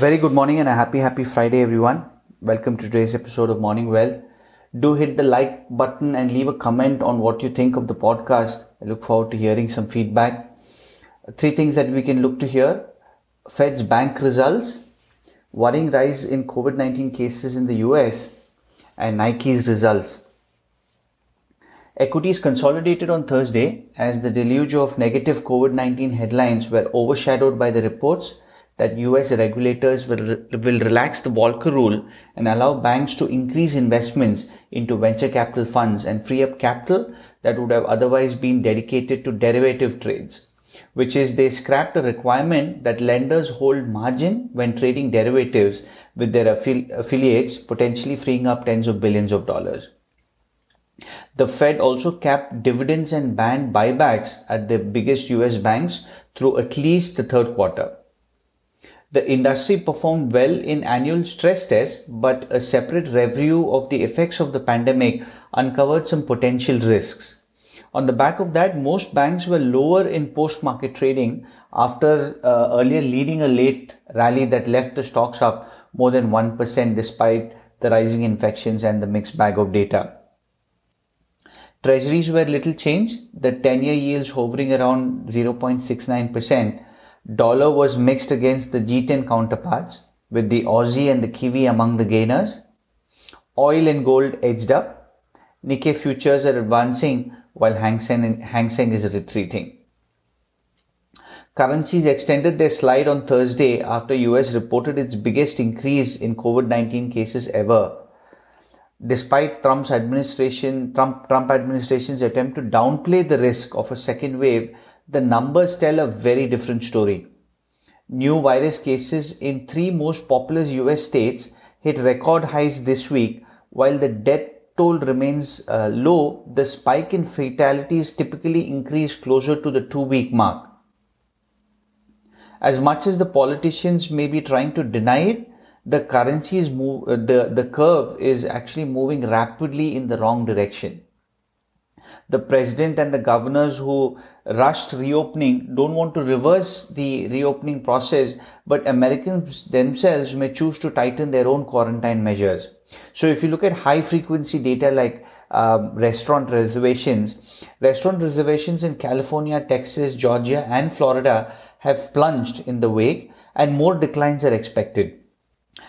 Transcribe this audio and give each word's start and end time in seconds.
very 0.00 0.16
good 0.16 0.32
morning 0.32 0.58
and 0.58 0.66
a 0.66 0.72
happy, 0.72 0.98
happy 0.98 1.24
Friday, 1.24 1.60
everyone. 1.60 2.06
Welcome 2.40 2.78
to 2.78 2.86
today's 2.86 3.14
episode 3.14 3.50
of 3.50 3.60
Morning 3.60 3.88
Wealth. 3.88 4.22
Do 4.84 4.94
hit 4.94 5.18
the 5.18 5.22
like 5.22 5.66
button 5.68 6.14
and 6.14 6.32
leave 6.32 6.48
a 6.48 6.54
comment 6.54 7.02
on 7.02 7.18
what 7.18 7.42
you 7.42 7.50
think 7.50 7.76
of 7.76 7.86
the 7.86 7.94
podcast. 7.94 8.64
I 8.80 8.86
look 8.86 9.04
forward 9.04 9.30
to 9.32 9.36
hearing 9.36 9.68
some 9.68 9.86
feedback. 9.88 10.56
Three 11.36 11.50
things 11.50 11.74
that 11.74 11.90
we 11.90 12.00
can 12.00 12.22
look 12.22 12.38
to 12.38 12.46
here 12.46 12.86
Fed's 13.50 13.82
bank 13.82 14.22
results, 14.22 14.78
worrying 15.52 15.90
rise 15.90 16.24
in 16.24 16.44
COVID 16.44 16.76
19 16.76 17.10
cases 17.10 17.54
in 17.54 17.66
the 17.66 17.80
US, 17.86 18.30
and 18.96 19.18
Nike's 19.18 19.68
results. 19.68 20.18
Equities 21.98 22.40
consolidated 22.40 23.10
on 23.10 23.26
Thursday 23.26 23.84
as 23.98 24.22
the 24.22 24.30
deluge 24.30 24.72
of 24.74 24.96
negative 24.96 25.44
COVID 25.44 25.72
19 25.72 26.12
headlines 26.12 26.70
were 26.70 26.90
overshadowed 26.94 27.58
by 27.58 27.70
the 27.70 27.82
reports 27.82 28.36
that 28.80 28.96
US 28.98 29.30
regulators 29.30 30.06
will, 30.08 30.38
will 30.52 30.80
relax 30.80 31.20
the 31.20 31.30
Volcker 31.30 31.72
rule 31.72 32.04
and 32.34 32.48
allow 32.48 32.72
banks 32.72 33.14
to 33.16 33.26
increase 33.26 33.74
investments 33.74 34.48
into 34.72 34.96
venture 34.96 35.28
capital 35.28 35.66
funds 35.66 36.06
and 36.06 36.26
free 36.26 36.42
up 36.42 36.58
capital 36.58 37.14
that 37.42 37.58
would 37.58 37.70
have 37.70 37.84
otherwise 37.84 38.34
been 38.34 38.62
dedicated 38.62 39.22
to 39.24 39.32
derivative 39.32 40.00
trades, 40.00 40.46
which 40.94 41.14
is 41.14 41.36
they 41.36 41.50
scrapped 41.50 41.96
a 41.96 42.02
requirement 42.02 42.82
that 42.84 43.02
lenders 43.02 43.50
hold 43.50 43.86
margin 43.86 44.48
when 44.54 44.74
trading 44.74 45.10
derivatives 45.10 45.84
with 46.16 46.32
their 46.32 46.56
affi- 46.56 46.90
affiliates, 46.90 47.58
potentially 47.58 48.16
freeing 48.16 48.46
up 48.46 48.64
tens 48.64 48.86
of 48.86 49.00
billions 49.00 49.30
of 49.30 49.46
dollars. 49.46 49.90
The 51.36 51.46
Fed 51.46 51.80
also 51.80 52.12
capped 52.12 52.62
dividends 52.62 53.12
and 53.12 53.36
banned 53.36 53.74
buybacks 53.74 54.38
at 54.48 54.68
the 54.68 54.78
biggest 54.78 55.28
US 55.30 55.58
banks 55.58 56.06
through 56.34 56.58
at 56.58 56.78
least 56.78 57.16
the 57.18 57.24
third 57.24 57.54
quarter. 57.54 57.96
The 59.12 59.28
industry 59.28 59.76
performed 59.76 60.32
well 60.32 60.56
in 60.56 60.84
annual 60.84 61.24
stress 61.24 61.66
tests, 61.66 62.04
but 62.08 62.46
a 62.50 62.60
separate 62.60 63.08
review 63.08 63.72
of 63.72 63.88
the 63.88 64.04
effects 64.04 64.38
of 64.38 64.52
the 64.52 64.60
pandemic 64.60 65.22
uncovered 65.52 66.06
some 66.06 66.24
potential 66.24 66.78
risks. 66.78 67.42
On 67.92 68.06
the 68.06 68.12
back 68.12 68.38
of 68.38 68.52
that, 68.52 68.78
most 68.78 69.12
banks 69.12 69.48
were 69.48 69.58
lower 69.58 70.06
in 70.06 70.28
post-market 70.28 70.94
trading 70.94 71.44
after 71.72 72.38
uh, 72.44 72.68
earlier 72.78 73.00
leading 73.00 73.42
a 73.42 73.48
late 73.48 73.96
rally 74.14 74.44
that 74.44 74.68
left 74.68 74.94
the 74.94 75.02
stocks 75.02 75.42
up 75.42 75.72
more 75.92 76.12
than 76.12 76.30
1% 76.30 76.94
despite 76.94 77.52
the 77.80 77.90
rising 77.90 78.22
infections 78.22 78.84
and 78.84 79.02
the 79.02 79.08
mixed 79.08 79.36
bag 79.36 79.58
of 79.58 79.72
data. 79.72 80.18
Treasuries 81.82 82.30
were 82.30 82.44
little 82.44 82.74
changed, 82.74 83.18
the 83.32 83.52
10 83.52 83.82
year 83.82 83.94
yields 83.94 84.30
hovering 84.30 84.72
around 84.72 85.28
0.69%, 85.28 86.84
Dollar 87.34 87.70
was 87.70 87.98
mixed 87.98 88.30
against 88.30 88.72
the 88.72 88.80
G10 88.80 89.26
counterparts, 89.26 90.06
with 90.30 90.48
the 90.48 90.62
Aussie 90.62 91.10
and 91.10 91.22
the 91.22 91.28
Kiwi 91.28 91.66
among 91.66 91.96
the 91.96 92.04
gainers. 92.04 92.60
Oil 93.58 93.88
and 93.88 94.04
gold 94.04 94.38
edged 94.42 94.70
up. 94.70 95.22
Nikkei 95.64 95.94
futures 95.94 96.46
are 96.46 96.58
advancing 96.58 97.32
while 97.52 97.74
Hang 97.74 98.00
Seng, 98.00 98.40
Hang 98.40 98.70
Seng 98.70 98.92
is 98.92 99.12
retreating. 99.12 99.78
Currencies 101.54 102.06
extended 102.06 102.58
their 102.58 102.70
slide 102.70 103.06
on 103.06 103.26
Thursday 103.26 103.82
after 103.82 104.14
US 104.14 104.54
reported 104.54 104.98
its 104.98 105.14
biggest 105.14 105.60
increase 105.60 106.18
in 106.20 106.36
COVID-19 106.36 107.12
cases 107.12 107.48
ever. 107.48 107.96
Despite 109.04 109.62
Trump's 109.62 109.90
administration, 109.90 110.94
Trump, 110.94 111.28
Trump 111.28 111.50
administration's 111.50 112.22
attempt 112.22 112.54
to 112.54 112.62
downplay 112.62 113.28
the 113.28 113.38
risk 113.38 113.74
of 113.74 113.90
a 113.90 113.96
second 113.96 114.38
wave, 114.38 114.76
the 115.12 115.20
numbers 115.20 115.76
tell 115.78 115.98
a 115.98 116.06
very 116.06 116.46
different 116.46 116.84
story. 116.84 117.26
New 118.08 118.40
virus 118.40 118.78
cases 118.78 119.38
in 119.38 119.66
three 119.66 119.90
most 119.90 120.28
populous 120.28 120.70
US 120.70 121.04
states 121.04 121.50
hit 121.80 121.98
record 121.98 122.44
highs 122.44 122.84
this 122.84 123.10
week, 123.10 123.44
while 123.70 123.98
the 123.98 124.08
death 124.08 124.48
toll 124.76 124.98
remains 125.00 125.68
uh, 125.68 125.88
low, 125.88 126.44
the 126.54 126.64
spike 126.64 127.12
in 127.12 127.24
fatalities 127.24 128.12
typically 128.12 128.68
increase 128.68 129.16
closer 129.16 129.60
to 129.60 129.70
the 129.70 129.80
two 129.80 130.00
week 130.00 130.32
mark. 130.32 130.68
As 132.60 132.78
much 132.78 133.06
as 133.06 133.18
the 133.18 133.26
politicians 133.26 134.10
may 134.10 134.28
be 134.28 134.40
trying 134.40 134.72
to 134.74 134.84
deny 134.84 135.18
it, 135.18 135.50
the 135.84 136.00
currency 136.00 136.58
is 136.58 136.70
move, 136.70 137.08
uh, 137.08 137.16
the, 137.16 137.50
the 137.52 137.64
curve 137.64 138.20
is 138.20 138.44
actually 138.44 138.84
moving 138.84 139.22
rapidly 139.22 139.96
in 139.96 140.06
the 140.08 140.18
wrong 140.18 140.44
direction 140.44 141.02
the 142.28 142.38
president 142.38 142.98
and 142.98 143.12
the 143.12 143.18
governors 143.18 143.78
who 143.78 144.18
rushed 144.46 144.92
reopening 144.92 145.74
don't 145.74 145.94
want 145.94 146.14
to 146.14 146.22
reverse 146.22 146.88
the 146.90 147.28
reopening 147.28 147.82
process, 147.82 148.34
but 148.66 148.86
Americans 148.86 149.66
themselves 149.66 150.34
may 150.34 150.52
choose 150.52 150.78
to 150.78 150.90
tighten 150.90 151.30
their 151.30 151.48
own 151.48 151.64
quarantine 151.64 152.22
measures. 152.24 152.68
So 153.12 153.26
if 153.26 153.42
you 153.42 153.48
look 153.48 153.64
at 153.64 153.72
high 153.72 154.02
frequency 154.02 154.58
data 154.58 154.90
like 154.90 155.24
uh, 155.50 155.90
restaurant 155.94 156.50
reservations, 156.50 157.64
restaurant 157.80 158.22
reservations 158.22 158.84
in 158.84 158.96
California, 158.96 159.60
Texas, 159.60 160.14
Georgia, 160.14 160.66
and 160.68 160.94
Florida 160.94 161.52
have 161.78 162.12
plunged 162.12 162.66
in 162.66 162.80
the 162.80 162.90
wake 162.90 163.30
and 163.54 163.72
more 163.72 163.94
declines 163.94 164.44
are 164.44 164.54
expected. 164.54 165.18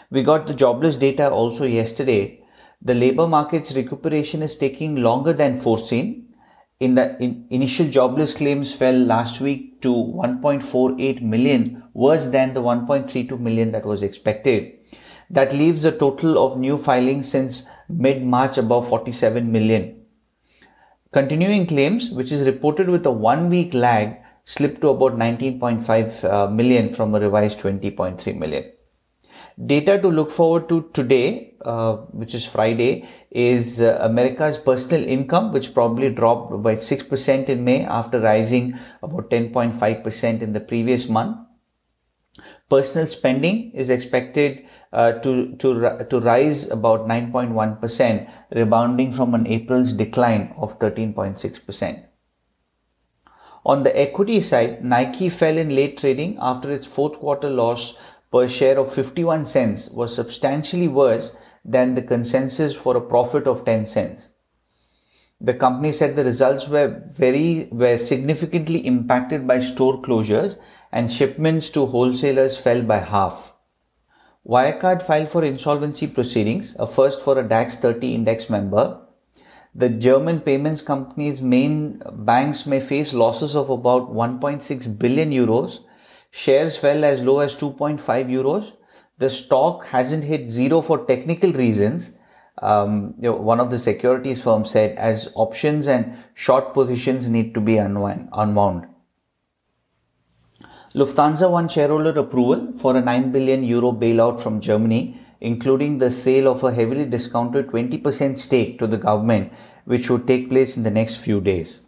We 0.09 0.23
got 0.23 0.47
the 0.47 0.53
jobless 0.53 0.95
data 0.95 1.29
also 1.29 1.65
yesterday 1.65 2.40
the 2.81 2.95
labor 2.95 3.27
market's 3.27 3.75
recuperation 3.75 4.41
is 4.41 4.57
taking 4.57 4.95
longer 4.95 5.33
than 5.33 5.59
foreseen. 5.59 6.27
In 6.79 6.95
the 6.95 7.15
in 7.23 7.45
initial 7.51 7.87
jobless 7.87 8.33
claims 8.33 8.73
fell 8.73 8.95
last 8.95 9.39
week 9.39 9.81
to 9.81 9.93
1.48 9.93 11.21
million, 11.21 11.83
worse 11.93 12.27
than 12.27 12.55
the 12.55 12.61
1.32 12.61 13.39
million 13.39 13.71
that 13.71 13.85
was 13.85 14.01
expected. 14.01 14.73
That 15.29 15.53
leaves 15.53 15.85
a 15.85 15.91
total 15.91 16.43
of 16.43 16.57
new 16.57 16.77
filings 16.77 17.29
since 17.29 17.69
mid-March 17.87 18.57
above 18.57 18.89
47 18.89 19.51
million. 19.51 20.01
Continuing 21.11 21.67
claims, 21.67 22.09
which 22.09 22.31
is 22.31 22.47
reported 22.47 22.89
with 22.89 23.05
a 23.05 23.11
one-week 23.11 23.73
lag, 23.73 24.17
slipped 24.43 24.81
to 24.81 24.89
about 24.89 25.13
19.5 25.13 26.23
uh, 26.23 26.49
million 26.49 26.91
from 26.91 27.13
a 27.13 27.19
revised 27.19 27.59
20.3 27.59 28.37
million. 28.37 28.71
Data 29.65 29.99
to 30.01 30.07
look 30.07 30.31
forward 30.31 30.69
to 30.69 30.89
today, 30.93 31.53
uh, 31.63 31.97
which 32.11 32.33
is 32.33 32.47
Friday, 32.47 33.07
is 33.29 33.79
uh, 33.79 33.99
America's 34.01 34.57
personal 34.57 35.05
income, 35.05 35.51
which 35.51 35.73
probably 35.73 36.09
dropped 36.09 36.63
by 36.63 36.75
6% 36.75 37.49
in 37.49 37.63
May 37.63 37.85
after 37.85 38.19
rising 38.19 38.79
about 39.03 39.29
10.5% 39.29 40.41
in 40.41 40.53
the 40.53 40.61
previous 40.61 41.07
month. 41.09 41.37
Personal 42.69 43.07
spending 43.07 43.71
is 43.73 43.89
expected 43.89 44.65
uh, 44.93 45.13
to, 45.19 45.55
to, 45.57 46.05
to 46.09 46.19
rise 46.19 46.69
about 46.71 47.01
9.1%, 47.07 48.31
rebounding 48.51 49.11
from 49.11 49.35
an 49.35 49.45
April's 49.45 49.93
decline 49.93 50.53
of 50.57 50.79
13.6%. 50.79 52.05
On 53.63 53.83
the 53.83 53.99
equity 53.99 54.41
side, 54.41 54.83
Nike 54.83 55.29
fell 55.29 55.55
in 55.55 55.75
late 55.75 55.97
trading 55.97 56.37
after 56.41 56.71
its 56.71 56.87
fourth 56.87 57.19
quarter 57.19 57.49
loss 57.49 57.95
per 58.31 58.47
share 58.47 58.79
of 58.79 58.93
51 58.93 59.45
cents 59.45 59.89
was 59.89 60.15
substantially 60.15 60.87
worse 60.87 61.35
than 61.63 61.95
the 61.95 62.01
consensus 62.01 62.75
for 62.75 62.95
a 62.95 63.01
profit 63.01 63.45
of 63.45 63.65
10 63.65 63.85
cents. 63.85 64.29
The 65.39 65.53
company 65.53 65.91
said 65.91 66.15
the 66.15 66.23
results 66.23 66.67
were 66.67 67.03
very, 67.07 67.67
were 67.71 67.97
significantly 67.97 68.85
impacted 68.85 69.47
by 69.47 69.59
store 69.59 70.01
closures 70.01 70.57
and 70.91 71.11
shipments 71.11 71.69
to 71.71 71.87
wholesalers 71.87 72.57
fell 72.57 72.83
by 72.83 72.99
half. 72.99 73.55
Wirecard 74.47 75.01
filed 75.01 75.29
for 75.29 75.43
insolvency 75.43 76.07
proceedings, 76.07 76.75
a 76.79 76.87
first 76.87 77.23
for 77.23 77.37
a 77.37 77.47
DAX 77.47 77.79
30 77.79 78.15
index 78.15 78.49
member. 78.49 79.01
The 79.73 79.89
German 79.89 80.41
payments 80.41 80.81
company's 80.81 81.41
main 81.41 82.01
banks 82.11 82.65
may 82.65 82.79
face 82.79 83.13
losses 83.13 83.55
of 83.55 83.69
about 83.69 84.13
1.6 84.13 84.99
billion 84.99 85.31
euros 85.31 85.79
Shares 86.31 86.77
fell 86.77 87.03
as 87.03 87.21
low 87.21 87.39
as 87.39 87.57
2.5 87.57 87.99
euros. 88.29 88.71
The 89.17 89.29
stock 89.29 89.85
hasn't 89.87 90.23
hit 90.23 90.49
zero 90.49 90.81
for 90.81 91.05
technical 91.05 91.51
reasons. 91.51 92.17
Um, 92.61 93.15
you 93.17 93.29
know, 93.29 93.35
one 93.35 93.59
of 93.59 93.69
the 93.69 93.79
securities 93.79 94.41
firms 94.43 94.71
said 94.71 94.97
as 94.97 95.31
options 95.35 95.87
and 95.87 96.17
short 96.33 96.73
positions 96.73 97.27
need 97.27 97.53
to 97.53 97.61
be 97.61 97.77
unwound. 97.77 98.29
unwound. 98.33 98.87
Lufthansa 100.93 101.49
won 101.49 101.69
shareholder 101.69 102.17
approval 102.19 102.73
for 102.73 102.97
a 102.97 103.01
9 103.01 103.31
billion 103.31 103.63
euro 103.63 103.91
bailout 103.91 104.39
from 104.41 104.59
Germany, 104.59 105.17
including 105.39 105.99
the 105.99 106.11
sale 106.11 106.47
of 106.47 106.63
a 106.63 106.73
heavily 106.73 107.05
discounted 107.05 107.67
20% 107.67 108.37
stake 108.37 108.77
to 108.79 108.87
the 108.87 108.97
government, 108.97 109.51
which 109.85 110.09
would 110.09 110.27
take 110.27 110.49
place 110.49 110.75
in 110.75 110.83
the 110.83 110.91
next 110.91 111.17
few 111.17 111.39
days. 111.39 111.87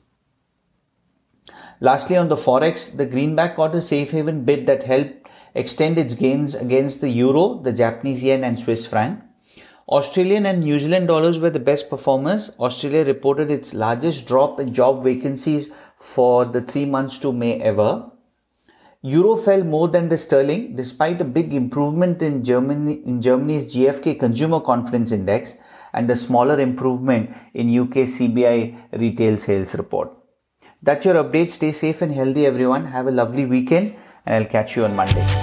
Lastly, 1.84 2.16
on 2.16 2.30
the 2.30 2.38
forex, 2.38 2.96
the 2.96 3.06
greenback 3.06 3.58
got 3.58 3.76
a 3.76 3.82
safe 3.82 4.12
haven 4.12 4.46
bid 4.46 4.68
that 4.68 4.84
helped 4.84 5.28
extend 5.54 5.98
its 5.98 6.16
gains 6.16 6.56
against 6.56 7.02
the 7.02 7.10
euro, 7.10 7.60
the 7.62 7.74
Japanese 7.74 8.24
yen, 8.24 8.46
and 8.46 8.58
Swiss 8.58 8.86
franc. 8.88 9.22
Australian 9.90 10.46
and 10.46 10.62
New 10.62 10.80
Zealand 10.80 11.10
dollars 11.10 11.42
were 11.42 11.50
the 11.50 11.60
best 11.60 11.90
performers. 11.90 12.56
Australia 12.58 13.04
reported 13.04 13.52
its 13.52 13.74
largest 13.74 14.26
drop 14.30 14.62
in 14.62 14.74
job 14.74 15.04
vacancies 15.04 15.72
for 15.98 16.46
the 16.46 16.62
three 16.62 16.86
months 16.86 17.20
to 17.20 17.34
May 17.34 17.60
ever. 17.60 18.10
Euro 19.02 19.36
fell 19.36 19.66
more 19.66 19.90
than 19.90 20.08
the 20.08 20.18
sterling 20.18 20.78
despite 20.78 21.20
a 21.20 21.26
big 21.26 21.54
improvement 21.54 22.22
in 22.22 22.46
Germany 22.46 23.02
in 23.06 23.22
Germany's 23.22 23.76
GfK 23.76 24.18
consumer 24.18 24.62
confidence 24.62 25.12
index 25.12 25.58
and 25.92 26.10
a 26.10 26.16
smaller 26.16 26.62
improvement 26.62 27.36
in 27.54 27.78
UK 27.78 28.08
CBI 28.18 28.58
retail 28.94 29.38
sales 29.38 29.76
report. 29.76 30.23
That's 30.84 31.06
your 31.06 31.16
update. 31.24 31.50
Stay 31.50 31.72
safe 31.72 32.02
and 32.02 32.12
healthy 32.12 32.46
everyone. 32.46 32.86
Have 32.88 33.08
a 33.08 33.12
lovely 33.12 33.46
weekend 33.46 33.96
and 34.26 34.44
I'll 34.44 34.50
catch 34.50 34.76
you 34.76 34.84
on 34.84 34.96
Monday. 34.98 35.43